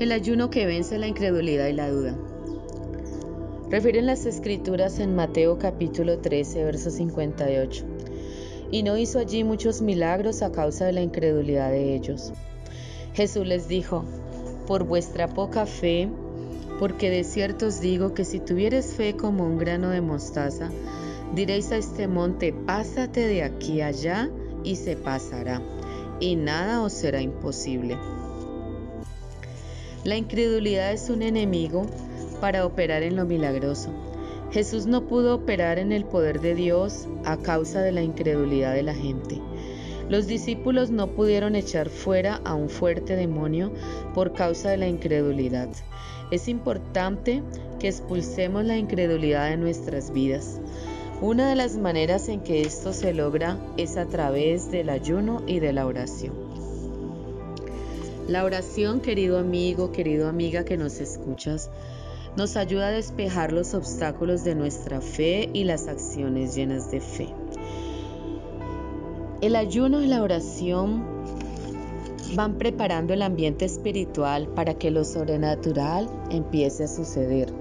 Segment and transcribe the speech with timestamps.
[0.00, 2.16] El ayuno que vence la incredulidad y la duda.
[3.68, 7.84] Refieren las escrituras en Mateo capítulo 13, verso 58.
[8.70, 12.32] Y no hizo allí muchos milagros a causa de la incredulidad de ellos.
[13.12, 14.06] Jesús les dijo,
[14.66, 16.08] por vuestra poca fe,
[16.78, 20.70] porque de cierto os digo que si tuvieres fe como un grano de mostaza,
[21.34, 24.30] diréis a este monte, pásate de aquí allá,
[24.64, 25.60] y se pasará,
[26.20, 27.98] y nada os será imposible.
[30.02, 31.84] La incredulidad es un enemigo
[32.40, 33.90] para operar en lo milagroso.
[34.50, 38.82] Jesús no pudo operar en el poder de Dios a causa de la incredulidad de
[38.82, 39.42] la gente.
[40.08, 43.72] Los discípulos no pudieron echar fuera a un fuerte demonio
[44.14, 45.68] por causa de la incredulidad.
[46.30, 47.42] Es importante
[47.78, 50.60] que expulsemos la incredulidad de nuestras vidas.
[51.20, 55.60] Una de las maneras en que esto se logra es a través del ayuno y
[55.60, 56.49] de la oración.
[58.30, 61.68] La oración, querido amigo, querido amiga que nos escuchas,
[62.36, 67.34] nos ayuda a despejar los obstáculos de nuestra fe y las acciones llenas de fe.
[69.40, 71.04] El ayuno y la oración
[72.36, 77.59] van preparando el ambiente espiritual para que lo sobrenatural empiece a suceder.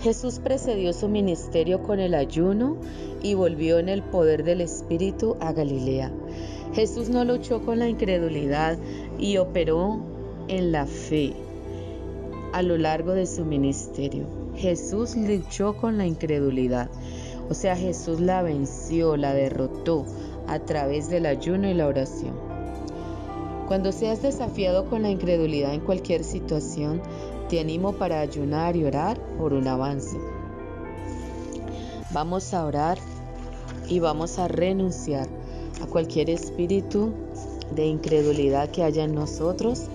[0.00, 2.78] Jesús precedió su ministerio con el ayuno
[3.22, 6.10] y volvió en el poder del Espíritu a Galilea.
[6.72, 8.78] Jesús no luchó con la incredulidad
[9.18, 10.00] y operó
[10.48, 11.34] en la fe
[12.52, 14.26] a lo largo de su ministerio.
[14.56, 16.88] Jesús luchó con la incredulidad.
[17.50, 20.06] O sea, Jesús la venció, la derrotó
[20.46, 22.34] a través del ayuno y la oración.
[23.68, 27.02] Cuando seas desafiado con la incredulidad en cualquier situación,
[27.50, 30.16] te animo para ayunar y orar por un avance.
[32.12, 32.96] Vamos a orar
[33.88, 35.26] y vamos a renunciar
[35.82, 37.12] a cualquier espíritu
[37.74, 39.88] de incredulidad que haya en nosotros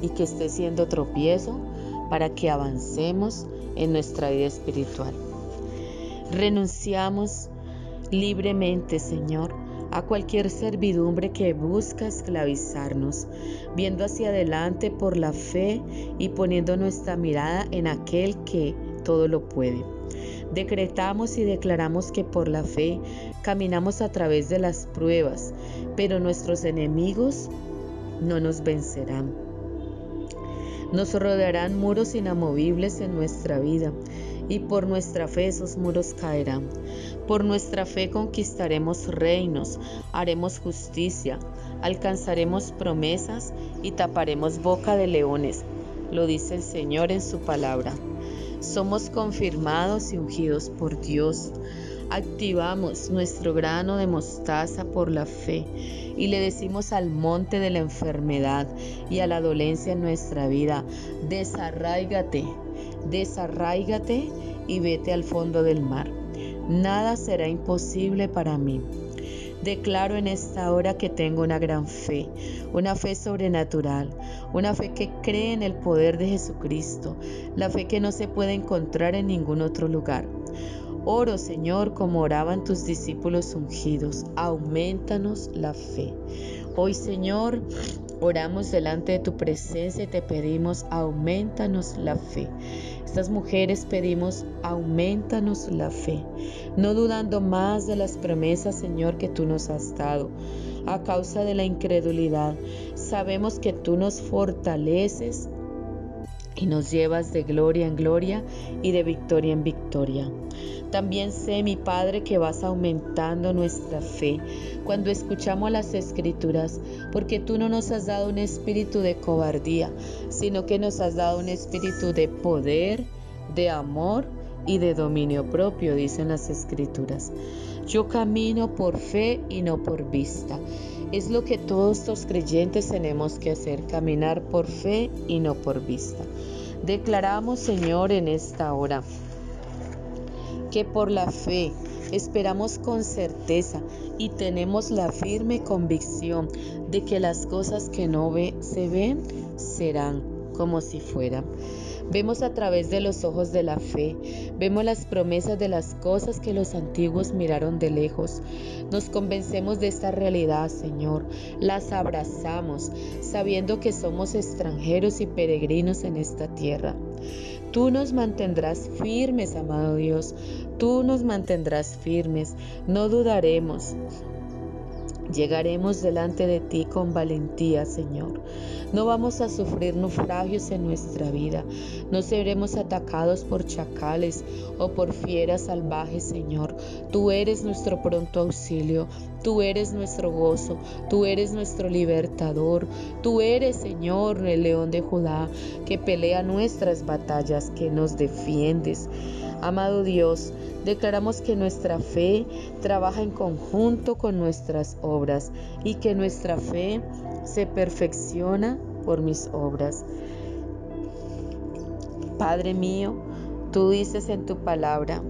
[0.00, 1.58] y que esté siendo tropiezo
[2.10, 3.44] para que avancemos
[3.74, 5.12] en nuestra vida espiritual.
[6.30, 7.48] Renunciamos
[8.12, 9.52] libremente, Señor,
[9.90, 13.26] a cualquier servidumbre que busca esclavizarnos,
[13.76, 15.82] viendo hacia adelante por la fe
[16.18, 18.74] y poniendo nuestra mirada en aquel que
[19.04, 19.84] todo lo puede.
[20.52, 23.00] Decretamos y declaramos que por la fe
[23.42, 25.54] caminamos a través de las pruebas,
[25.96, 27.48] pero nuestros enemigos
[28.20, 29.32] no nos vencerán.
[30.92, 33.92] Nos rodearán muros inamovibles en nuestra vida
[34.50, 36.68] y por nuestra fe esos muros caerán.
[37.26, 39.78] Por nuestra fe conquistaremos reinos,
[40.12, 41.38] haremos justicia,
[41.80, 45.62] alcanzaremos promesas y taparemos boca de leones.
[46.10, 47.94] Lo dice el Señor en su palabra.
[48.60, 51.52] Somos confirmados y ungidos por Dios.
[52.10, 55.64] Activamos nuestro grano de mostaza por la fe
[56.16, 58.66] y le decimos al monte de la enfermedad
[59.08, 60.84] y a la dolencia en nuestra vida,
[61.28, 62.44] desarráigate,
[63.10, 64.28] desarráigate
[64.66, 66.10] y vete al fondo del mar.
[66.68, 68.80] Nada será imposible para mí.
[69.62, 72.28] Declaro en esta hora que tengo una gran fe,
[72.72, 74.08] una fe sobrenatural,
[74.54, 77.16] una fe que cree en el poder de Jesucristo,
[77.56, 80.26] la fe que no se puede encontrar en ningún otro lugar.
[81.04, 86.14] Oro, Señor, como oraban tus discípulos ungidos, aumentanos la fe.
[86.76, 87.62] Hoy, Señor,
[88.20, 92.48] oramos delante de tu presencia y te pedimos, aumentanos la fe.
[93.04, 96.22] Estas mujeres pedimos, aumentanos la fe,
[96.76, 100.30] no dudando más de las promesas, Señor, que tú nos has dado.
[100.86, 102.54] A causa de la incredulidad,
[102.94, 105.48] sabemos que tú nos fortaleces
[106.56, 108.42] y nos llevas de gloria en gloria
[108.82, 110.30] y de victoria en victoria.
[110.90, 114.38] También sé, mi Padre, que vas aumentando nuestra fe
[114.84, 116.80] cuando escuchamos las escrituras,
[117.12, 119.92] porque tú no nos has dado un espíritu de cobardía,
[120.30, 123.04] sino que nos has dado un espíritu de poder,
[123.54, 124.26] de amor
[124.66, 127.32] y de dominio propio, dicen las escrituras.
[127.86, 130.58] Yo camino por fe y no por vista.
[131.12, 135.84] Es lo que todos los creyentes tenemos que hacer, caminar por fe y no por
[135.84, 136.22] vista.
[136.84, 139.02] Declaramos, Señor, en esta hora
[140.70, 141.72] que por la fe
[142.12, 143.80] esperamos con certeza
[144.18, 146.48] y tenemos la firme convicción
[146.90, 149.20] de que las cosas que no ve, se ven
[149.56, 151.44] serán como si fueran.
[152.10, 154.16] Vemos a través de los ojos de la fe,
[154.58, 158.42] vemos las promesas de las cosas que los antiguos miraron de lejos.
[158.90, 161.26] Nos convencemos de esta realidad, Señor,
[161.60, 166.96] las abrazamos, sabiendo que somos extranjeros y peregrinos en esta tierra.
[167.70, 170.34] Tú nos mantendrás firmes, amado Dios,
[170.78, 172.56] tú nos mantendrás firmes,
[172.88, 173.94] no dudaremos.
[175.32, 178.40] Llegaremos delante de ti con valentía, Señor.
[178.92, 181.64] No vamos a sufrir naufragios en nuestra vida.
[182.10, 184.44] No seremos atacados por chacales
[184.78, 186.76] o por fieras salvajes, Señor.
[187.12, 189.06] Tú eres nuestro pronto auxilio.
[189.44, 190.76] Tú eres nuestro gozo.
[191.08, 192.88] Tú eres nuestro libertador.
[193.22, 195.48] Tú eres, Señor, el león de Judá,
[195.86, 199.08] que pelea nuestras batallas, que nos defiendes.
[199.62, 200.52] Amado Dios,
[200.84, 202.46] declaramos que nuestra fe
[202.80, 205.52] trabaja en conjunto con nuestras obras
[205.84, 207.02] y que nuestra fe
[207.44, 210.04] se perfecciona por mis obras.
[212.38, 213.14] Padre mío,
[213.70, 215.22] tú dices en tu palabra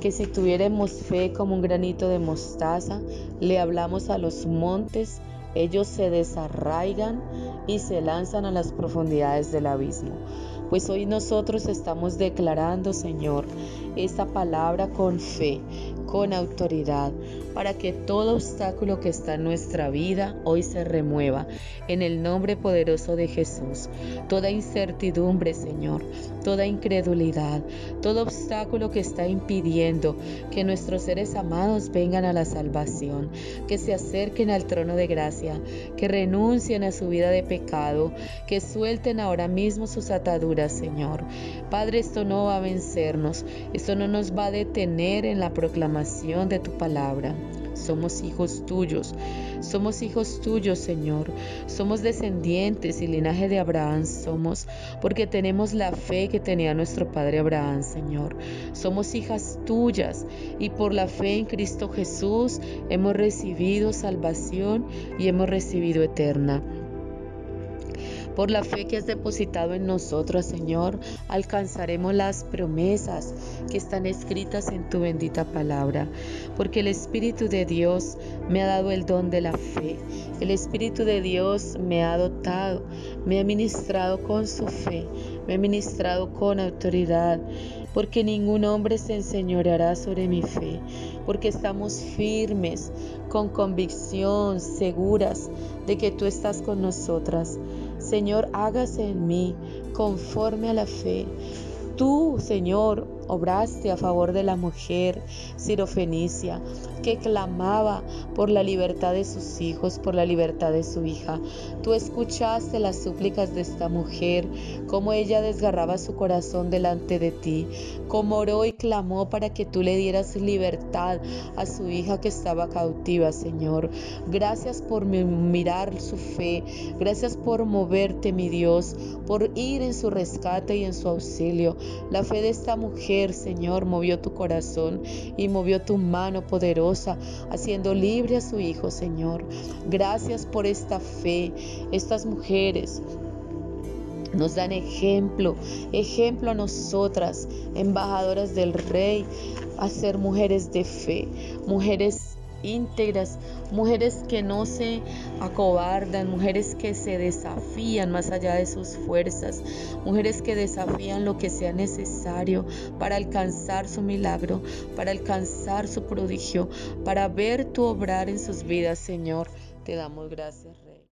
[0.00, 3.00] que si tuviéramos fe como un granito de mostaza,
[3.40, 5.22] le hablamos a los montes,
[5.54, 7.22] ellos se desarraigan
[7.66, 10.10] y se lanzan a las profundidades del abismo.
[10.70, 13.44] Pues hoy nosotros estamos declarando, Señor,
[13.96, 15.60] esta palabra con fe,
[16.06, 17.12] con autoridad,
[17.54, 21.46] para que todo obstáculo que está en nuestra vida hoy se remueva
[21.88, 23.88] en el nombre poderoso de Jesús.
[24.28, 26.02] Toda incertidumbre, Señor,
[26.42, 27.62] toda incredulidad,
[28.02, 30.16] todo obstáculo que está impidiendo
[30.50, 33.30] que nuestros seres amados vengan a la salvación,
[33.68, 35.60] que se acerquen al trono de gracia,
[35.96, 38.12] que renuncien a su vida de pecado,
[38.46, 41.24] que suelten ahora mismo sus ataduras, Señor.
[41.70, 43.44] Padre, esto no va a vencernos,
[43.84, 47.34] esto no nos va a detener en la proclamación de tu palabra.
[47.74, 49.14] Somos hijos tuyos,
[49.60, 51.30] somos hijos tuyos, Señor.
[51.66, 54.66] Somos descendientes y linaje de Abraham somos,
[55.02, 58.38] porque tenemos la fe que tenía nuestro Padre Abraham, Señor.
[58.72, 60.24] Somos hijas tuyas
[60.58, 64.86] y por la fe en Cristo Jesús hemos recibido salvación
[65.18, 66.62] y hemos recibido eterna.
[68.36, 70.98] Por la fe que has depositado en nosotros, Señor,
[71.28, 73.34] alcanzaremos las promesas
[73.70, 76.08] que están escritas en tu bendita palabra.
[76.56, 78.16] Porque el Espíritu de Dios
[78.48, 79.98] me ha dado el don de la fe.
[80.40, 82.84] El Espíritu de Dios me ha dotado,
[83.24, 85.06] me ha ministrado con su fe,
[85.46, 87.40] me ha ministrado con autoridad
[87.94, 90.80] porque ningún hombre se enseñoreará sobre mi fe,
[91.24, 92.92] porque estamos firmes,
[93.28, 95.48] con convicción, seguras
[95.86, 97.58] de que tú estás con nosotras.
[97.98, 99.54] Señor, hágase en mí
[99.92, 101.26] conforme a la fe.
[101.96, 105.22] Tú, Señor, obraste a favor de la mujer
[105.56, 106.60] sirofenicia
[107.02, 108.02] que clamaba
[108.34, 111.40] por la libertad de sus hijos, por la libertad de su hija.
[111.82, 114.48] Tú escuchaste las súplicas de esta mujer,
[114.86, 117.66] cómo ella desgarraba su corazón delante de ti,
[118.08, 121.20] cómo oró y clamó para que tú le dieras libertad
[121.56, 123.90] a su hija que estaba cautiva, Señor.
[124.28, 126.64] Gracias por mirar su fe,
[126.98, 131.76] gracias por moverte, mi Dios, por ir en su rescate y en su auxilio.
[132.10, 135.02] La fe de esta mujer Señor, movió tu corazón
[135.36, 137.16] y movió tu mano poderosa,
[137.50, 139.44] haciendo libre a su Hijo, Señor.
[139.88, 141.52] Gracias por esta fe,
[141.92, 143.02] estas mujeres
[144.34, 145.54] nos dan ejemplo,
[145.92, 149.24] ejemplo a nosotras, embajadoras del Rey,
[149.78, 151.28] a ser mujeres de fe,
[151.68, 153.38] mujeres íntegras,
[153.74, 155.02] mujeres que no se
[155.40, 159.62] acobardan, mujeres que se desafían más allá de sus fuerzas,
[160.04, 162.64] mujeres que desafían lo que sea necesario
[162.98, 164.62] para alcanzar su milagro,
[164.96, 166.68] para alcanzar su prodigio,
[167.04, 169.48] para ver tu obrar en sus vidas, Señor.
[169.84, 170.83] Te damos gracias.